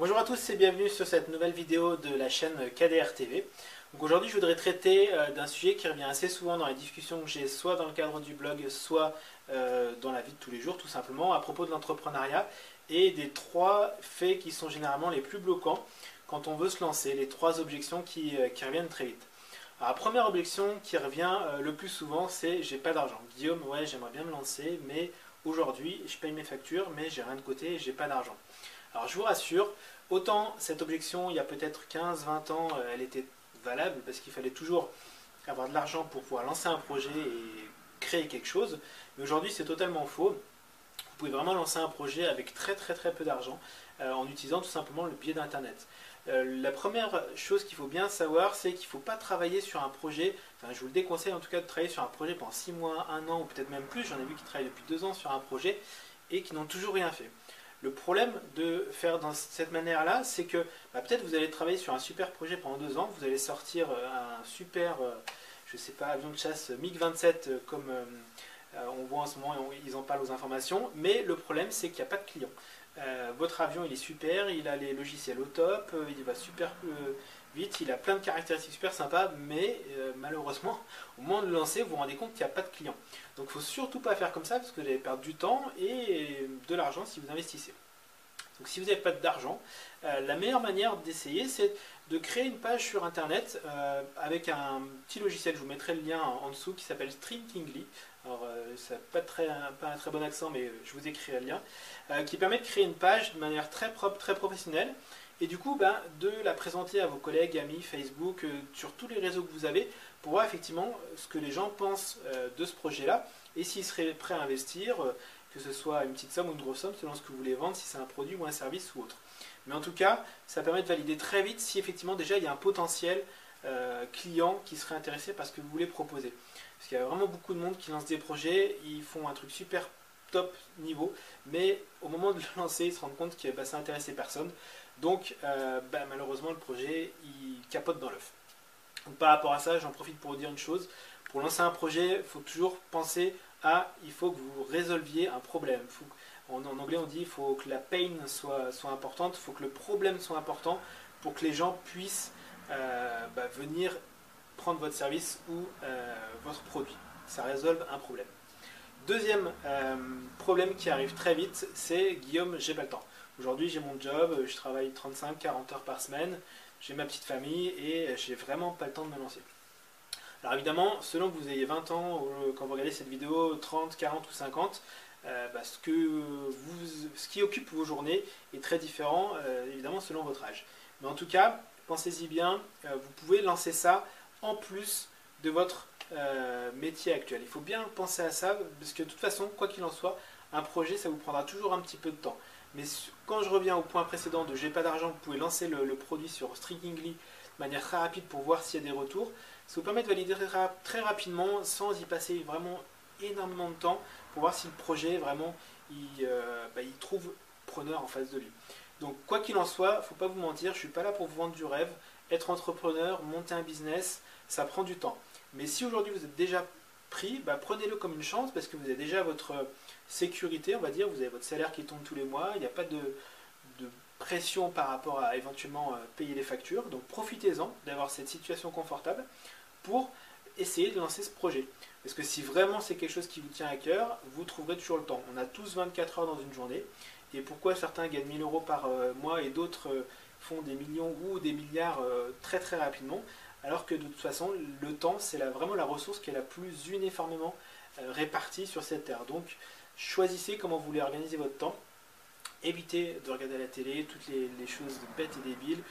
Bonjour 0.00 0.16
à 0.16 0.24
tous 0.24 0.48
et 0.48 0.56
bienvenue 0.56 0.88
sur 0.88 1.06
cette 1.06 1.28
nouvelle 1.28 1.52
vidéo 1.52 1.94
de 1.96 2.14
la 2.14 2.30
chaîne 2.30 2.54
KDR 2.74 3.12
TV. 3.12 3.46
Aujourd'hui 3.98 4.30
je 4.30 4.34
voudrais 4.34 4.56
traiter 4.56 5.12
euh, 5.12 5.30
d'un 5.32 5.46
sujet 5.46 5.74
qui 5.74 5.86
revient 5.88 6.04
assez 6.04 6.30
souvent 6.30 6.56
dans 6.56 6.66
les 6.66 6.74
discussions 6.74 7.20
que 7.20 7.26
j'ai 7.26 7.46
soit 7.46 7.76
dans 7.76 7.84
le 7.84 7.92
cadre 7.92 8.18
du 8.18 8.32
blog, 8.32 8.66
soit 8.70 9.14
euh, 9.50 9.92
dans 10.00 10.10
la 10.10 10.22
vie 10.22 10.32
de 10.32 10.38
tous 10.38 10.50
les 10.50 10.58
jours 10.58 10.78
tout 10.78 10.88
simplement, 10.88 11.34
à 11.34 11.40
propos 11.40 11.66
de 11.66 11.70
l'entrepreneuriat 11.70 12.48
et 12.88 13.10
des 13.10 13.28
trois 13.28 13.94
faits 14.00 14.38
qui 14.38 14.52
sont 14.52 14.70
généralement 14.70 15.10
les 15.10 15.20
plus 15.20 15.36
bloquants 15.36 15.84
quand 16.26 16.48
on 16.48 16.54
veut 16.54 16.70
se 16.70 16.82
lancer, 16.82 17.12
les 17.12 17.28
trois 17.28 17.60
objections 17.60 18.00
qui, 18.00 18.38
euh, 18.38 18.48
reviennent 18.64 18.88
très 18.88 19.04
vite. 19.04 19.26
Alors, 19.80 19.90
la 19.90 20.00
première 20.00 20.26
objection 20.28 20.80
qui 20.82 20.96
revient 20.96 21.36
le 21.60 21.74
plus 21.74 21.90
souvent 21.90 22.26
c'est 22.26 22.62
j'ai 22.62 22.78
pas 22.78 22.94
d'argent. 22.94 23.20
Guillaume, 23.36 23.62
ouais 23.68 23.84
j'aimerais 23.84 24.12
bien 24.12 24.24
me 24.24 24.30
lancer 24.30 24.80
mais 24.86 25.10
aujourd'hui 25.44 26.00
je 26.06 26.16
paye 26.16 26.32
mes 26.32 26.44
factures 26.44 26.88
mais 26.96 27.10
j'ai 27.10 27.22
rien 27.22 27.36
de 27.36 27.42
côté 27.42 27.74
et 27.74 27.78
j'ai 27.78 27.92
pas 27.92 28.08
d'argent. 28.08 28.36
Alors 28.94 29.06
je 29.06 29.14
vous 29.14 29.22
rassure, 29.22 29.72
autant 30.10 30.54
cette 30.58 30.82
objection, 30.82 31.30
il 31.30 31.36
y 31.36 31.38
a 31.38 31.44
peut-être 31.44 31.82
15-20 31.90 32.52
ans, 32.52 32.68
euh, 32.76 32.90
elle 32.92 33.02
était 33.02 33.24
valable 33.64 34.00
parce 34.04 34.18
qu'il 34.18 34.32
fallait 34.32 34.50
toujours 34.50 34.90
avoir 35.46 35.68
de 35.68 35.74
l'argent 35.74 36.04
pour 36.04 36.22
pouvoir 36.22 36.44
lancer 36.44 36.68
un 36.68 36.78
projet 36.78 37.10
et 37.10 37.68
créer 38.00 38.26
quelque 38.26 38.46
chose. 38.46 38.78
Mais 39.16 39.24
aujourd'hui, 39.24 39.50
c'est 39.50 39.64
totalement 39.64 40.06
faux. 40.06 40.30
Vous 40.30 41.16
pouvez 41.18 41.30
vraiment 41.30 41.54
lancer 41.54 41.78
un 41.78 41.88
projet 41.88 42.26
avec 42.26 42.54
très 42.54 42.74
très 42.74 42.94
très 42.94 43.12
peu 43.12 43.24
d'argent 43.24 43.60
euh, 44.00 44.12
en 44.12 44.26
utilisant 44.26 44.60
tout 44.60 44.68
simplement 44.68 45.04
le 45.04 45.12
biais 45.12 45.34
d'Internet. 45.34 45.86
Euh, 46.28 46.60
la 46.60 46.72
première 46.72 47.22
chose 47.36 47.64
qu'il 47.64 47.76
faut 47.76 47.86
bien 47.86 48.08
savoir, 48.08 48.54
c'est 48.54 48.72
qu'il 48.72 48.86
ne 48.86 48.90
faut 48.90 48.98
pas 48.98 49.16
travailler 49.16 49.60
sur 49.60 49.82
un 49.82 49.88
projet, 49.88 50.36
enfin 50.56 50.72
je 50.72 50.80
vous 50.80 50.86
le 50.86 50.92
déconseille 50.92 51.32
en 51.32 51.40
tout 51.40 51.50
cas 51.50 51.60
de 51.60 51.66
travailler 51.66 51.92
sur 51.92 52.02
un 52.02 52.06
projet 52.06 52.34
pendant 52.34 52.50
6 52.50 52.72
mois, 52.72 53.06
1 53.10 53.28
an 53.28 53.40
ou 53.40 53.44
peut-être 53.44 53.70
même 53.70 53.84
plus, 53.84 54.04
j'en 54.04 54.18
ai 54.18 54.24
vu 54.24 54.34
qui 54.34 54.44
travaillent 54.44 54.68
depuis 54.68 54.84
2 54.88 55.04
ans 55.04 55.14
sur 55.14 55.30
un 55.30 55.38
projet 55.38 55.80
et 56.30 56.42
qui 56.42 56.54
n'ont 56.54 56.66
toujours 56.66 56.94
rien 56.94 57.10
fait. 57.10 57.30
Le 57.82 57.90
problème 57.90 58.32
de 58.56 58.86
faire 58.92 59.18
dans 59.18 59.32
cette 59.32 59.72
manière-là, 59.72 60.22
c'est 60.22 60.44
que 60.44 60.66
bah, 60.92 61.00
peut-être 61.00 61.24
vous 61.24 61.34
allez 61.34 61.50
travailler 61.50 61.78
sur 61.78 61.94
un 61.94 61.98
super 61.98 62.30
projet 62.30 62.58
pendant 62.58 62.76
deux 62.76 62.98
ans, 62.98 63.10
vous 63.16 63.24
allez 63.24 63.38
sortir 63.38 63.90
euh, 63.90 64.06
un 64.06 64.44
super, 64.44 65.00
euh, 65.00 65.14
je 65.66 65.78
sais 65.78 65.92
pas, 65.92 66.08
avion 66.08 66.28
de 66.28 66.36
chasse 66.36 66.70
MiG-27 66.70 67.48
euh, 67.48 67.58
comme 67.66 67.90
on 68.76 69.04
voit 69.04 69.22
en 69.22 69.26
ce 69.26 69.38
moment, 69.38 69.56
ils 69.84 69.96
en 69.96 70.02
parlent 70.02 70.22
aux 70.22 70.30
informations, 70.30 70.92
mais 70.94 71.22
le 71.22 71.34
problème 71.34 71.68
c'est 71.70 71.88
qu'il 71.88 71.96
n'y 71.96 72.08
a 72.08 72.16
pas 72.16 72.18
de 72.18 72.30
client. 72.30 72.48
votre 73.36 73.62
avion 73.62 73.84
il 73.84 73.92
est 73.92 73.96
super, 73.96 74.48
il 74.48 74.68
a 74.68 74.76
les 74.76 74.92
logiciels 74.92 75.40
au 75.40 75.44
top, 75.44 75.92
il 76.08 76.22
va 76.22 76.36
super 76.36 76.70
vite, 77.54 77.80
il 77.80 77.90
a 77.90 77.96
plein 77.96 78.14
de 78.14 78.24
caractéristiques 78.24 78.74
super 78.74 78.92
sympas, 78.92 79.32
mais 79.38 79.80
malheureusement, 80.16 80.78
au 81.18 81.22
moment 81.22 81.42
de 81.42 81.46
le 81.46 81.54
lancer, 81.54 81.82
vous 81.82 81.90
vous 81.90 81.96
rendez 81.96 82.16
compte 82.16 82.32
qu'il 82.32 82.44
n'y 82.44 82.50
a 82.50 82.54
pas 82.54 82.62
de 82.62 82.68
client. 82.68 82.94
Donc 83.36 83.46
il 83.46 83.56
ne 83.56 83.60
faut 83.62 83.66
surtout 83.66 84.00
pas 84.00 84.14
faire 84.14 84.32
comme 84.32 84.44
ça 84.44 84.58
parce 84.58 84.70
que 84.70 84.80
vous 84.80 84.86
allez 84.86 84.98
perdre 84.98 85.22
du 85.22 85.34
temps 85.34 85.62
et 85.78 86.48
de 86.68 86.74
l'argent 86.74 87.04
si 87.04 87.20
vous 87.20 87.30
investissez. 87.30 87.72
Donc 88.60 88.68
si 88.68 88.78
vous 88.78 88.86
n'avez 88.86 89.00
pas 89.00 89.12
d'argent, 89.12 89.58
euh, 90.04 90.20
la 90.20 90.36
meilleure 90.36 90.60
manière 90.60 90.94
d'essayer 90.98 91.48
c'est 91.48 91.74
de 92.10 92.18
créer 92.18 92.44
une 92.44 92.58
page 92.58 92.84
sur 92.84 93.06
internet 93.06 93.58
euh, 93.64 94.02
avec 94.18 94.50
un 94.50 94.82
petit 95.08 95.18
logiciel, 95.18 95.54
je 95.54 95.60
vous 95.60 95.66
mettrai 95.66 95.94
le 95.94 96.02
lien 96.02 96.20
en, 96.20 96.50
dessous 96.50 96.74
qui 96.74 96.84
s'appelle 96.84 97.10
Strinkingly. 97.10 97.86
Alors 98.26 98.42
euh, 98.44 98.76
ça 98.76 98.94
n'a 98.94 99.00
pas, 99.12 99.20
pas 99.22 99.88
un 99.88 99.96
très 99.96 100.10
bon 100.10 100.22
accent 100.22 100.50
mais 100.50 100.70
je 100.84 100.92
vous 100.92 101.08
écrirai 101.08 101.40
le 101.40 101.46
lien, 101.46 101.62
qui 102.24 102.36
permet 102.36 102.58
de 102.58 102.64
créer 102.64 102.84
une 102.84 102.94
page 102.94 103.32
de 103.32 103.38
manière 103.38 103.70
très 103.70 103.94
propre, 103.94 104.18
très 104.18 104.34
professionnelle 104.34 104.92
et 105.40 105.46
du 105.46 105.58
coup 105.58 105.76
ben, 105.76 105.96
de 106.20 106.32
la 106.44 106.52
présenter 106.52 107.00
à 107.00 107.06
vos 107.06 107.16
collègues, 107.16 107.58
amis, 107.58 107.82
Facebook, 107.82 108.44
sur 108.74 108.92
tous 108.92 109.08
les 109.08 109.18
réseaux 109.18 109.42
que 109.42 109.52
vous 109.52 109.64
avez 109.64 109.90
pour 110.22 110.32
voir 110.32 110.44
effectivement 110.44 110.98
ce 111.16 111.28
que 111.28 111.38
les 111.38 111.50
gens 111.50 111.70
pensent 111.70 112.18
euh, 112.26 112.48
de 112.56 112.64
ce 112.64 112.74
projet-là 112.74 113.26
et 113.56 113.64
s'ils 113.64 113.84
seraient 113.84 114.12
prêts 114.12 114.34
à 114.34 114.42
investir, 114.42 115.02
euh, 115.02 115.16
que 115.54 115.60
ce 115.60 115.72
soit 115.72 116.04
une 116.04 116.12
petite 116.12 116.32
somme 116.32 116.48
ou 116.48 116.52
une 116.52 116.60
grosse 116.60 116.80
somme 116.80 116.94
selon 117.00 117.14
ce 117.14 117.22
que 117.22 117.28
vous 117.28 117.38
voulez 117.38 117.54
vendre, 117.54 117.74
si 117.74 117.86
c'est 117.86 117.98
un 117.98 118.04
produit 118.04 118.36
ou 118.36 118.46
un 118.46 118.52
service 118.52 118.92
ou 118.94 119.02
autre. 119.02 119.16
Mais 119.66 119.74
en 119.74 119.80
tout 119.80 119.92
cas, 119.92 120.24
ça 120.46 120.62
permet 120.62 120.82
de 120.82 120.88
valider 120.88 121.16
très 121.16 121.42
vite 121.42 121.60
si 121.60 121.78
effectivement 121.78 122.14
déjà 122.14 122.36
il 122.36 122.44
y 122.44 122.46
a 122.46 122.52
un 122.52 122.56
potentiel 122.56 123.22
euh, 123.64 124.04
client 124.12 124.60
qui 124.64 124.76
serait 124.76 124.94
intéressé 124.94 125.32
par 125.32 125.46
ce 125.46 125.52
que 125.52 125.60
vous 125.60 125.68
voulez 125.68 125.86
proposer. 125.86 126.32
Parce 126.78 126.88
qu'il 126.88 126.98
y 126.98 127.00
a 127.00 127.04
vraiment 127.04 127.26
beaucoup 127.26 127.54
de 127.54 127.58
monde 127.58 127.76
qui 127.76 127.90
lance 127.90 128.06
des 128.06 128.18
projets, 128.18 128.76
ils 128.84 129.02
font 129.02 129.28
un 129.28 129.34
truc 129.34 129.50
super 129.50 129.88
top 130.30 130.54
niveau, 130.78 131.12
mais 131.46 131.82
au 132.02 132.08
moment 132.08 132.32
de 132.32 132.38
le 132.38 132.44
lancer, 132.56 132.86
ils 132.86 132.92
se 132.92 133.00
rendent 133.00 133.16
compte 133.16 133.36
que 133.36 133.48
bah, 133.48 133.64
ça 133.64 133.78
n'intéressait 133.78 134.12
personne. 134.12 134.50
Donc 134.98 135.34
bah, 135.42 136.04
malheureusement 136.10 136.50
le 136.50 136.58
projet 136.58 137.12
il 137.24 137.66
capote 137.70 137.98
dans 138.00 138.10
l'œuf 138.10 138.32
par 139.18 139.30
rapport 139.30 139.52
à 139.52 139.58
ça, 139.58 139.78
j'en 139.78 139.90
profite 139.90 140.18
pour 140.18 140.32
vous 140.32 140.36
dire 140.36 140.50
une 140.50 140.58
chose. 140.58 140.88
Pour 141.30 141.40
lancer 141.40 141.62
un 141.62 141.70
projet, 141.70 142.18
il 142.18 142.22
faut 142.22 142.40
toujours 142.40 142.76
penser 142.90 143.34
à, 143.62 143.92
il 144.04 144.12
faut 144.12 144.30
que 144.30 144.38
vous 144.38 144.64
résolviez 144.64 145.28
un 145.28 145.38
problème. 145.38 145.80
en, 146.48 146.64
anglais, 146.64 146.96
on 146.96 147.06
dit, 147.06 147.20
il 147.20 147.26
faut 147.26 147.54
que 147.54 147.68
la 147.68 147.78
pain 147.78 148.10
soit, 148.26 148.72
soit 148.72 148.90
importante, 148.90 149.36
il 149.36 149.40
faut 149.40 149.52
que 149.52 149.62
le 149.62 149.68
problème 149.68 150.18
soit 150.18 150.38
important 150.38 150.80
pour 151.22 151.34
que 151.34 151.44
les 151.44 151.52
gens 151.52 151.78
puissent 151.84 152.32
euh, 152.70 153.26
bah, 153.36 153.46
venir 153.48 153.96
prendre 154.56 154.80
votre 154.80 154.94
service 154.94 155.40
ou 155.48 155.66
euh, 155.82 156.14
votre 156.44 156.62
produit. 156.62 156.96
Ça 157.26 157.44
résolve 157.44 157.84
un 157.90 157.98
problème. 157.98 158.26
Deuxième 159.10 159.52
euh, 159.64 159.96
problème 160.38 160.76
qui 160.76 160.88
arrive 160.88 161.12
très 161.14 161.34
vite, 161.34 161.66
c'est 161.74 162.12
Guillaume, 162.12 162.54
j'ai 162.60 162.74
pas 162.74 162.82
le 162.82 162.88
temps. 162.88 163.04
Aujourd'hui, 163.40 163.68
j'ai 163.68 163.80
mon 163.80 164.00
job, 164.00 164.44
je 164.46 164.54
travaille 164.54 164.90
35-40 164.90 165.74
heures 165.74 165.82
par 165.84 166.00
semaine, 166.00 166.38
j'ai 166.80 166.94
ma 166.94 167.04
petite 167.06 167.24
famille 167.24 167.70
et 167.70 168.16
j'ai 168.16 168.36
vraiment 168.36 168.70
pas 168.70 168.86
le 168.86 168.92
temps 168.92 169.04
de 169.04 169.12
me 169.12 169.18
lancer. 169.18 169.40
Alors 170.44 170.54
évidemment, 170.54 171.02
selon 171.02 171.28
que 171.28 171.36
vous 171.38 171.48
ayez 171.48 171.64
20 171.64 171.90
ans, 171.90 172.22
ou 172.22 172.52
quand 172.52 172.66
vous 172.66 172.74
regardez 172.74 172.92
cette 172.92 173.08
vidéo, 173.08 173.56
30, 173.56 173.96
40 173.96 174.30
ou 174.30 174.32
50, 174.32 174.80
euh, 175.24 175.48
bah, 175.48 175.64
ce, 175.64 175.78
que 175.78 175.90
vous, 175.90 176.86
ce 177.16 177.28
qui 177.28 177.42
occupe 177.42 177.68
vos 177.72 177.84
journées 177.84 178.22
est 178.54 178.62
très 178.62 178.78
différent, 178.78 179.32
euh, 179.44 179.66
évidemment, 179.72 179.98
selon 179.98 180.22
votre 180.22 180.44
âge. 180.44 180.64
Mais 181.02 181.08
en 181.08 181.14
tout 181.14 181.26
cas, 181.26 181.60
pensez-y 181.88 182.28
bien, 182.28 182.62
euh, 182.84 182.94
vous 182.94 183.10
pouvez 183.16 183.42
lancer 183.42 183.72
ça 183.72 184.06
en 184.40 184.54
plus 184.54 185.08
de 185.42 185.50
votre 185.50 185.88
métier 186.74 187.12
actuel. 187.12 187.40
Il 187.42 187.48
faut 187.48 187.60
bien 187.60 187.84
penser 187.94 188.22
à 188.22 188.30
ça, 188.30 188.56
parce 188.78 188.92
que 188.92 189.02
de 189.02 189.08
toute 189.08 189.20
façon, 189.20 189.48
quoi 189.56 189.68
qu'il 189.68 189.84
en 189.84 189.90
soit, 189.90 190.18
un 190.52 190.62
projet, 190.62 190.96
ça 190.96 191.08
vous 191.08 191.16
prendra 191.16 191.44
toujours 191.44 191.72
un 191.72 191.80
petit 191.80 191.96
peu 191.96 192.10
de 192.10 192.16
temps. 192.16 192.36
Mais 192.74 192.84
quand 193.26 193.42
je 193.42 193.48
reviens 193.48 193.76
au 193.76 193.82
point 193.82 194.04
précédent 194.04 194.44
de 194.44 194.54
j'ai 194.54 194.70
pas 194.70 194.82
d'argent, 194.82 195.08
vous 195.08 195.18
pouvez 195.22 195.38
lancer 195.38 195.68
le, 195.68 195.94
produit 195.96 196.28
sur 196.28 196.56
Stringingly 196.56 197.10
de 197.12 197.16
manière 197.58 197.82
très 197.82 197.96
rapide 197.96 198.24
pour 198.24 198.42
voir 198.42 198.62
s'il 198.62 198.82
y 198.82 198.88
a 198.88 198.92
des 198.92 198.96
retours. 198.96 199.30
Ça 199.66 199.76
vous 199.76 199.82
permet 199.82 200.02
de 200.02 200.08
valider 200.08 200.34
très 200.84 201.00
rapidement 201.00 201.62
sans 201.64 202.00
y 202.00 202.04
passer 202.04 202.44
vraiment 202.46 202.80
énormément 203.22 203.70
de 203.70 203.74
temps 203.74 204.00
pour 204.32 204.42
voir 204.42 204.54
si 204.54 204.66
le 204.66 204.72
projet 204.74 205.18
vraiment 205.18 205.54
il, 205.90 206.24
euh, 206.24 206.66
bah, 206.74 206.82
il 206.82 206.92
trouve 206.94 207.32
preneur 207.66 208.02
en 208.02 208.06
face 208.06 208.30
de 208.30 208.38
lui. 208.38 208.50
Donc 209.00 209.16
quoi 209.26 209.40
qu'il 209.40 209.56
en 209.56 209.64
soit, 209.64 210.02
faut 210.02 210.14
pas 210.14 210.28
vous 210.28 210.40
mentir, 210.40 210.74
je 210.74 210.78
suis 210.78 210.88
pas 210.88 211.02
là 211.02 211.12
pour 211.12 211.26
vous 211.26 211.36
vendre 211.36 211.54
du 211.54 211.64
rêve. 211.64 211.90
Être 212.30 212.50
entrepreneur, 212.50 213.22
monter 213.24 213.54
un 213.54 213.62
business, 213.62 214.22
ça 214.46 214.64
prend 214.64 214.84
du 214.84 214.96
temps. 214.96 215.18
Mais 215.54 215.66
si 215.66 215.84
aujourd'hui 215.84 216.12
vous 216.12 216.24
êtes 216.24 216.36
déjà 216.36 216.66
pris, 217.10 217.40
bah, 217.44 217.56
prenez-le 217.60 217.96
comme 217.96 218.14
une 218.14 218.22
chance 218.22 218.52
parce 218.52 218.68
que 218.68 218.76
vous 218.76 218.84
avez 218.84 218.94
déjà 218.94 219.22
votre 219.22 219.52
sécurité, 220.08 220.76
on 220.76 220.80
va 220.80 220.90
dire, 220.90 221.08
vous 221.08 221.16
avez 221.16 221.28
votre 221.28 221.44
salaire 221.44 221.72
qui 221.72 221.84
tombe 221.84 222.02
tous 222.04 222.14
les 222.14 222.24
mois, 222.24 222.52
il 222.54 222.60
n'y 222.60 222.66
a 222.66 222.70
pas 222.70 222.84
de, 222.84 222.98
pression 224.18 224.68
par 224.68 224.88
rapport 224.88 225.20
à 225.20 225.34
éventuellement 225.34 225.94
euh, 225.94 225.96
payer 226.16 226.34
les 226.34 226.42
factures, 226.42 226.82
donc 226.84 227.02
profitez-en 227.04 227.74
d'avoir 227.86 228.10
cette 228.10 228.28
situation 228.28 228.70
confortable 228.70 229.24
pour 229.82 230.10
essayer 230.58 230.90
de 230.90 230.98
lancer 230.98 231.22
ce 231.22 231.30
projet. 231.30 231.66
Parce 232.04 232.14
que 232.14 232.22
si 232.22 232.42
vraiment 232.42 232.80
c'est 232.80 232.96
quelque 232.96 233.10
chose 233.10 233.26
qui 233.26 233.40
vous 233.40 233.48
tient 233.48 233.66
à 233.66 233.76
cœur, 233.76 234.18
vous 234.34 234.44
trouverez 234.44 234.76
toujours 234.76 234.98
le 234.98 235.04
temps. 235.04 235.22
On 235.34 235.38
a 235.38 235.46
tous 235.46 235.74
24 235.74 236.18
heures 236.18 236.26
dans 236.26 236.38
une 236.38 236.52
journée, 236.52 236.84
et 237.32 237.40
pourquoi 237.40 237.74
certains 237.74 238.08
gagnent 238.08 238.26
1000 238.26 238.42
euros 238.42 238.60
par 238.60 238.84
euh, 238.86 239.14
mois 239.14 239.40
et 239.40 239.48
d'autres 239.48 239.88
euh, 239.88 240.06
font 240.38 240.60
des 240.60 240.74
millions 240.74 241.16
ou 241.24 241.38
des 241.38 241.52
milliards 241.52 242.00
très 242.42 242.60
très 242.60 242.76
rapidement? 242.76 243.22
Alors 243.64 243.86
que 243.86 243.94
de 243.94 244.02
toute 244.02 244.20
façon, 244.20 244.52
le 244.80 244.94
temps, 244.94 245.16
c'est 245.18 245.38
vraiment 245.38 245.74
la 245.74 245.84
ressource 245.84 246.18
qui 246.18 246.30
est 246.30 246.34
la 246.34 246.42
plus 246.42 246.88
uniformément 246.88 247.54
euh, 248.00 248.12
répartie 248.12 248.66
sur 248.66 248.82
cette 248.82 249.04
terre. 249.04 249.24
Donc, 249.26 249.56
choisissez 249.96 250.56
comment 250.56 250.78
vous 250.78 250.86
voulez 250.86 251.02
organiser 251.02 251.36
votre 251.36 251.56
temps. 251.58 251.76
Évitez 252.62 253.20
de 253.24 253.30
regarder 253.30 253.58
la 253.58 253.66
télé, 253.66 254.04
toutes 254.04 254.28
les, 254.28 254.66
choses 254.66 255.00
bêtes 255.16 255.36
et 255.44 255.48
débiles. 255.48 255.82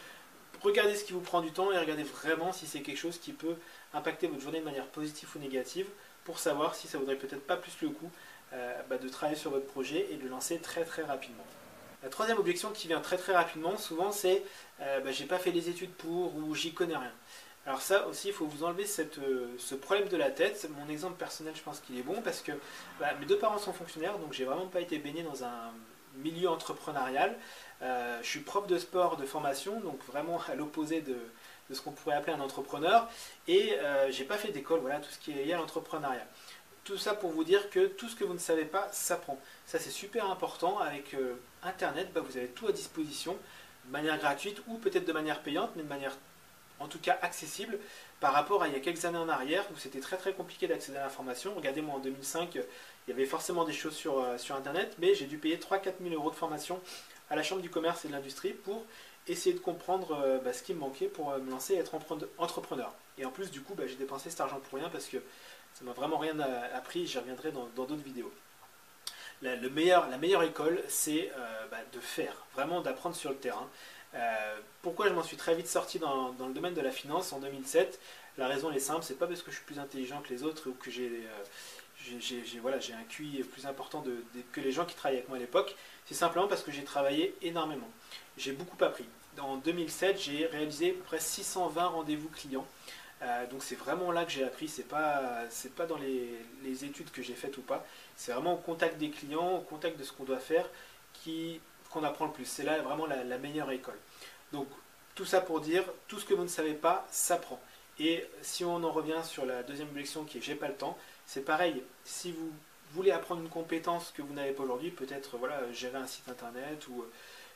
Regardez 0.62 0.96
ce 0.96 1.04
qui 1.04 1.14
vous 1.14 1.22
prend 1.22 1.42
du 1.42 1.52
temps 1.52 1.72
et 1.72 1.80
regardez 1.80 2.04
vraiment 2.04 2.52
si 2.52 2.68
c'est 2.68 2.82
quelque 2.82 2.98
chose 2.98 3.18
qui 3.20 3.32
peut 3.32 3.56
impacter 3.94 4.28
votre 4.28 4.42
journée 4.42 4.60
de 4.60 4.66
manière 4.66 4.88
positive 4.88 5.30
ou 5.36 5.40
négative 5.40 5.88
pour 6.26 6.38
savoir 6.38 6.76
si 6.76 6.88
ça 6.88 6.98
vaudrait 6.98 7.16
peut-être 7.16 7.46
pas 7.46 7.56
plus 7.56 7.74
le 7.82 7.90
coup 7.90 8.12
euh, 8.54 8.82
bah, 8.90 8.98
de 8.98 9.08
travailler 9.10 9.38
sur 9.38 9.52
votre 9.52 9.66
projet 9.66 10.08
et 10.12 10.16
de 10.16 10.24
le 10.24 10.30
lancer 10.30 10.60
très 10.60 10.84
très 10.84 11.04
rapidement. 11.04 11.46
La 12.04 12.10
troisième 12.10 12.38
objection 12.38 12.72
qui 12.72 12.88
vient 12.88 13.02
très 13.02 13.18
très 13.18 13.34
rapidement, 13.34 13.78
souvent, 13.78 14.12
c'est 14.12 14.44
euh, 14.82 15.00
bah, 15.02 15.12
j'ai 15.12 15.26
pas 15.26 15.38
fait 15.38 15.52
les 15.52 15.70
études 15.70 15.92
pour 15.94 16.36
ou 16.36 16.56
j'y 16.56 16.74
connais 16.74 16.96
rien. 16.96 17.12
Alors 17.70 17.84
ça 17.84 18.08
aussi, 18.08 18.30
il 18.30 18.34
faut 18.34 18.48
vous 18.48 18.64
enlever 18.64 18.86
euh, 18.98 19.48
ce 19.60 19.76
problème 19.76 20.08
de 20.08 20.18
la 20.18 20.32
tête. 20.32 20.68
Mon 20.80 20.92
exemple 20.92 21.18
personnel, 21.20 21.54
je 21.56 21.62
pense 21.62 21.80
qu'il 21.82 22.00
est 22.00 22.02
bon 22.02 22.20
parce 22.24 22.42
que 22.42 22.52
bah, 23.00 23.10
mes 23.20 23.28
deux 23.28 23.38
parents 23.38 23.60
sont 23.60 23.74
fonctionnaires, 23.74 24.18
donc 24.18 24.34
j'ai 24.34 24.44
vraiment 24.44 24.66
pas 24.66 24.82
été 24.82 24.98
baigné 24.98 25.22
dans 25.22 25.44
un 25.44 25.72
milieu 26.16 26.50
entrepreneurial. 26.50 27.38
Euh, 27.84 28.18
je 28.24 28.28
suis 28.28 28.40
prof 28.40 28.66
de 28.66 28.80
sport 28.80 29.18
de 29.18 29.26
formation, 29.28 29.82
donc 29.82 30.04
vraiment 30.08 30.42
à 30.52 30.56
l'opposé 30.56 31.02
de, 31.02 31.16
ce 31.72 31.80
qu'on 31.80 31.92
pourrait 31.92 32.16
appeler 32.16 32.34
un 32.34 32.40
entrepreneur. 32.40 33.08
Et 33.48 33.74
euh, 33.74 34.10
j'ai 34.10 34.24
pas 34.24 34.38
fait 34.38 34.52
d'école, 34.52 34.80
voilà, 34.80 34.98
tout 35.00 35.12
ce 35.12 35.20
qui 35.20 35.30
est 35.30 35.46
lié 35.46 35.54
à 35.54 35.58
l'entrepreneuriat. 35.58 36.26
Tout 36.86 36.98
ça 36.98 37.14
pour 37.14 37.30
vous 37.30 37.44
dire 37.44 37.70
que 37.70 37.86
tout 37.86 38.10
ce 38.10 38.16
que 38.16 38.24
vous 38.24 38.34
ne 38.34 38.40
savez 38.40 38.66
pas 38.66 38.88
s'apprend. 38.92 39.40
Ça 39.68 39.78
c'est 39.78 39.92
super 39.92 40.32
important. 40.32 40.80
Avec 40.80 41.16
Internet, 41.62 42.10
bah, 42.16 42.22
vous 42.28 42.36
avez 42.36 42.48
tout 42.48 42.66
à 42.66 42.72
disposition 42.72 43.38
de 43.86 43.92
manière 43.92 44.18
gratuite 44.18 44.60
ou 44.66 44.80
peut-être 44.80 45.06
de 45.06 45.14
manière 45.14 45.44
payante, 45.44 45.70
mais 45.76 45.84
de 45.84 45.88
manière 45.88 46.18
en 46.80 46.88
tout 46.88 47.00
cas 47.00 47.18
accessible 47.22 47.80
par 48.20 48.34
rapport 48.34 48.64
à 48.64 48.68
il 48.68 48.74
y 48.74 48.78
a 48.78 48.80
quelques 48.80 49.06
années 49.06 49.18
en 49.18 49.30
arrière 49.30 49.66
où 49.74 49.78
c'était 49.78 50.00
très 50.00 50.18
très 50.18 50.34
compliqué 50.34 50.68
d'accéder 50.68 50.98
à 50.98 51.04
l'information. 51.04 51.54
Regardez, 51.56 51.82
moi 51.82 51.96
en 51.96 52.00
2005, 52.00 52.56
il 52.56 52.62
y 53.10 53.14
avait 53.14 53.26
forcément 53.26 53.64
des 53.64 53.74
choses 53.74 53.96
sur, 53.96 54.20
euh, 54.20 54.36
Internet, 54.52 54.96
mais 55.00 55.16
j'ai 55.16 55.26
dû 55.26 55.38
payer 55.38 55.58
3-4 55.58 55.94
000 56.02 56.14
euros 56.16 56.30
de 56.30 56.36
formation 56.36 56.80
à 57.30 57.36
la 57.36 57.44
Chambre 57.44 57.62
du 57.62 57.70
commerce 57.70 58.06
et 58.06 58.08
de 58.08 58.14
l'industrie 58.14 58.54
pour 58.54 58.86
essayer 59.28 59.54
de 59.54 59.60
comprendre 59.60 60.12
euh, 60.12 60.40
bah, 60.40 60.54
ce 60.54 60.64
qui 60.64 60.74
me 60.74 60.80
manquait 60.80 61.08
pour 61.08 61.32
euh, 61.32 61.40
me 61.40 61.52
lancer 61.52 61.76
et 61.76 61.78
être 61.78 61.96
entrepreneur. 62.38 62.94
Et 63.18 63.26
en 63.26 63.32
plus, 63.32 63.52
du 63.52 63.62
coup, 63.62 63.74
bah, 63.76 63.84
j'ai 63.88 63.96
dépensé 63.96 64.30
cet 64.30 64.42
argent 64.42 64.60
pour 64.60 64.80
rien 64.80 64.90
parce 64.90 65.06
que 65.06 65.18
ça 65.74 65.86
m'a 65.86 65.94
vraiment 65.94 66.18
rien 66.18 66.40
appris, 66.74 67.06
j'y 67.06 67.20
reviendrai 67.20 67.52
dans 67.52 67.66
d'autres 67.76 67.96
vidéos. 67.96 68.34
La 69.42 69.56
meilleure 69.70 70.44
école, 70.44 70.84
c'est 70.90 71.32
bah, 71.72 71.78
de 71.94 72.00
faire, 72.00 72.34
vraiment 72.54 72.82
d'apprendre 72.82 73.16
sur 73.16 73.30
le 73.30 73.38
terrain. 73.38 73.70
Euh, 74.16 74.60
pourquoi 74.82 75.08
je 75.08 75.14
m'en 75.14 75.24
suis 75.24 75.38
très 75.38 75.56
vite 75.56 75.68
sorti 75.68 76.00
dans, 76.00 76.36
le 76.40 76.54
domaine 76.54 76.74
de 76.74 76.82
la 76.82 76.92
finance 76.92 77.32
en 77.32 77.40
2007 77.40 78.00
La 78.38 78.48
raison 78.48 78.72
est 78.72 78.80
simple, 78.80 79.04
c'est 79.04 79.20
pas 79.20 79.28
parce 79.28 79.42
que 79.42 79.52
je 79.52 79.58
suis 79.58 79.66
plus 79.66 79.80
intelligent 79.80 80.22
que 80.22 80.30
les 80.30 80.44
autres 80.44 80.70
ou 80.70 80.74
que 80.74 80.90
j'ai 80.90 81.26
euh, 81.28 82.14
un 82.94 83.04
QI 83.10 83.44
plus 83.44 83.66
important 83.66 84.04
que 84.52 84.62
les 84.62 84.72
gens 84.72 84.86
qui 84.86 84.96
travaillaient 84.96 85.20
avec 85.20 85.30
moi 85.30 85.38
à 85.38 85.42
l'époque. 85.42 85.76
C'est 86.06 86.16
simplement 86.16 86.48
parce 86.48 86.64
que 86.64 86.72
j'ai 86.72 86.84
travaillé 86.84 87.36
énormément. 87.42 87.90
J'ai 88.38 88.54
beaucoup 88.54 88.84
appris. 88.84 89.06
En 89.40 89.58
2007, 89.58 90.20
j'ai 90.20 90.46
réalisé 90.48 90.92
à 90.92 90.94
peu 90.94 91.00
près 91.02 91.20
620 91.20 91.86
rendez-vous 91.88 92.30
clients. 92.30 92.66
Euh, 93.22 93.46
donc 93.48 93.64
c'est 93.64 93.76
vraiment 93.76 94.12
là 94.12 94.24
que 94.24 94.32
j'ai 94.32 94.44
appris, 94.44 94.70
c'est 94.70 94.88
pas 94.88 95.44
c'est 95.50 95.76
pas 95.76 95.86
dans 95.86 95.98
les, 95.98 96.86
études 96.86 97.12
que 97.12 97.22
j'ai 97.22 97.34
faites 97.34 97.58
ou 97.58 97.62
pas, 97.62 97.86
c'est 98.16 98.32
vraiment 98.32 98.54
au 98.54 98.58
contact 98.58 98.98
des 98.98 99.10
clients, 99.10 99.58
au 99.58 99.62
contact 99.62 100.00
de 100.00 100.04
ce 100.04 100.14
qu'on 100.14 100.24
doit 100.24 100.40
faire, 100.40 100.70
qui 101.14 101.60
qu'on 101.90 102.04
apprend 102.04 102.26
le 102.26 102.32
plus. 102.32 102.46
C'est 102.46 102.64
là 102.64 102.80
vraiment 102.82 103.06
la, 103.06 103.38
meilleure 103.38 103.72
école. 103.72 103.98
Donc 104.52 104.68
tout 105.16 105.26
ça 105.26 105.42
pour 105.42 105.62
dire, 105.62 105.84
tout 106.08 106.20
ce 106.20 106.26
que 106.26 106.34
vous 106.34 106.44
ne 106.44 106.48
savez 106.48 106.74
pas 106.74 107.08
s'apprend. 107.12 107.60
Et 108.00 108.26
si 108.42 108.64
on 108.64 108.84
en 108.84 108.92
revient 108.92 109.22
sur 109.24 109.46
la 109.46 109.64
deuxième 109.64 109.94
leçon 109.96 110.24
qui 110.24 110.38
est 110.38 110.42
j'ai 110.42 110.56
pas 110.56 110.70
le 110.70 110.76
temps, 110.76 110.98
c'est 111.26 111.44
pareil. 111.44 111.84
Si 112.06 112.32
vous 112.32 112.52
voulez 112.94 113.12
apprendre 113.12 113.42
une 113.42 113.50
compétence 113.50 114.14
que 114.16 114.22
vous 114.22 114.34
n'avez 114.34 114.52
pas 114.52 114.64
aujourd'hui, 114.64 114.92
peut-être 114.92 115.38
voilà 115.38 115.72
gérer 115.74 115.98
un 115.98 116.08
site 116.08 116.30
internet 116.30 116.88
ou 116.88 117.02
euh, 117.02 117.12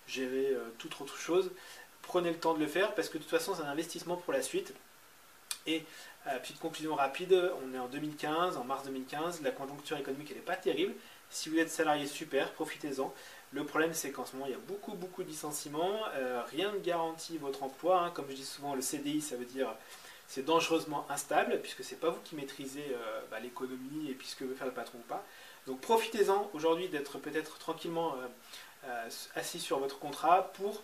gérer 0.08 0.50
euh, 0.52 0.68
toute 0.78 1.00
autre 1.00 1.18
chose, 1.18 1.52
prenez 2.02 2.30
le 2.30 2.38
temps 2.38 2.54
de 2.54 2.60
le 2.60 2.68
faire 2.68 2.94
parce 2.94 3.08
que 3.08 3.18
de 3.18 3.24
toute 3.24 3.32
façon 3.32 3.56
c'est 3.56 3.64
un 3.64 3.70
investissement 3.70 4.18
pour 4.18 4.34
la 4.34 4.42
suite. 4.42 4.74
Et 5.66 5.86
euh, 6.28 6.38
petite 6.40 6.60
conclusion 6.60 6.96
rapide, 6.96 7.34
on 7.66 7.74
est 7.74 7.80
en 7.80 7.88
2015, 7.88 8.58
en 8.58 8.66
mars 8.66 8.84
2015, 8.86 9.42
la 9.42 9.52
conjoncture 9.52 9.98
économique 9.98 10.28
elle 10.32 10.38
n'est 10.38 10.44
pas 10.44 10.58
terrible. 10.58 10.94
Si 11.30 11.50
vous 11.50 11.58
êtes 11.58 11.70
salarié, 11.70 12.06
super, 12.06 12.52
profitez-en. 12.52 13.14
Le 13.54 13.64
problème, 13.64 13.94
c'est 13.94 14.12
qu'en 14.12 14.26
ce 14.26 14.34
moment, 14.34 14.48
il 14.48 14.52
y 14.52 14.56
a 14.56 14.62
beaucoup, 14.68 14.94
beaucoup 14.94 15.22
de 15.22 15.28
licenciements. 15.28 16.00
Euh, 16.16 16.42
rien 16.50 16.72
ne 16.72 16.80
garantit 16.80 17.38
votre 17.38 17.62
emploi. 17.62 18.02
Hein. 18.02 18.10
Comme 18.10 18.26
je 18.30 18.36
dis 18.36 18.46
souvent, 18.46 18.74
le 18.74 18.82
CDI, 18.82 19.22
ça 19.22 19.36
veut 19.36 19.46
dire 19.46 19.68
c'est 20.28 20.44
dangereusement 20.44 21.06
instable, 21.10 21.60
puisque 21.62 21.84
ce 21.84 21.92
n'est 21.92 22.00
pas 22.00 22.10
vous 22.10 22.20
qui 22.24 22.36
maîtrisez 22.36 22.86
euh, 22.92 23.22
bah, 23.30 23.40
l'économie 23.40 24.10
et 24.10 24.16
puis 24.16 24.28
ce 24.28 24.36
que 24.36 24.46
veut 24.46 24.56
faire 24.56 24.66
le 24.66 24.74
patron 24.74 24.98
ou 24.98 25.08
pas. 25.08 25.24
Donc 25.68 25.82
profitez-en 25.82 26.50
aujourd'hui 26.54 26.88
d'être 26.88 27.20
peut-être 27.20 27.60
tranquillement 27.60 28.16
euh, 28.86 29.10
assis 29.36 29.60
sur 29.60 29.80
votre 29.80 30.00
contrat 30.00 30.52
pour 30.54 30.82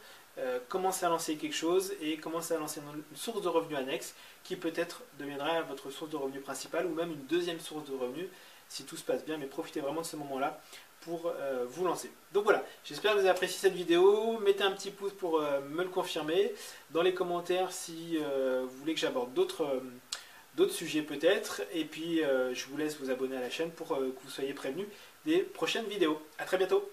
commencer 0.69 1.05
à 1.05 1.09
lancer 1.09 1.35
quelque 1.35 1.55
chose 1.55 1.91
et 1.99 2.15
commencer 2.15 2.53
à 2.53 2.57
lancer 2.57 2.79
une 2.79 3.17
source 3.17 3.41
de 3.41 3.49
revenus 3.49 3.77
annexe 3.77 4.15
qui 4.45 4.55
peut-être 4.55 5.01
deviendra 5.19 5.63
votre 5.63 5.91
source 5.91 6.09
de 6.09 6.15
revenus 6.15 6.41
principale 6.41 6.85
ou 6.85 6.95
même 6.95 7.11
une 7.11 7.25
deuxième 7.25 7.59
source 7.59 7.89
de 7.89 7.93
revenus 7.93 8.29
si 8.69 8.85
tout 8.85 8.95
se 8.95 9.03
passe 9.03 9.25
bien. 9.25 9.35
Mais 9.35 9.47
profitez 9.47 9.81
vraiment 9.81 9.99
de 9.99 10.05
ce 10.05 10.15
moment-là 10.15 10.61
pour 11.01 11.27
euh, 11.27 11.65
vous 11.67 11.85
lancer. 11.85 12.11
Donc 12.33 12.43
voilà, 12.43 12.63
j'espère 12.83 13.11
que 13.11 13.17
vous 13.17 13.21
avez 13.21 13.31
apprécié 13.31 13.57
cette 13.59 13.73
vidéo. 13.73 14.37
Mettez 14.39 14.63
un 14.63 14.71
petit 14.71 14.91
pouce 14.91 15.13
pour 15.13 15.39
euh, 15.39 15.61
me 15.61 15.83
le 15.83 15.89
confirmer. 15.89 16.53
Dans 16.91 17.01
les 17.01 17.13
commentaires 17.13 17.71
si 17.71 18.17
euh, 18.19 18.65
vous 18.67 18.77
voulez 18.77 18.93
que 18.93 18.99
j'aborde 18.99 19.33
d'autres 19.33 19.81
d'autres 20.55 20.73
sujets 20.73 21.01
peut-être. 21.01 21.61
Et 21.73 21.85
puis 21.85 22.21
je 22.53 22.65
vous 22.65 22.77
laisse 22.77 22.97
vous 22.99 23.11
abonner 23.11 23.37
à 23.37 23.41
la 23.41 23.49
chaîne 23.49 23.71
pour 23.71 23.89
que 23.89 23.93
vous 24.23 24.29
soyez 24.29 24.53
prévenus 24.53 24.87
des 25.25 25.39
prochaines 25.39 25.85
vidéos. 25.85 26.21
A 26.37 26.45
très 26.45 26.57
bientôt 26.57 26.89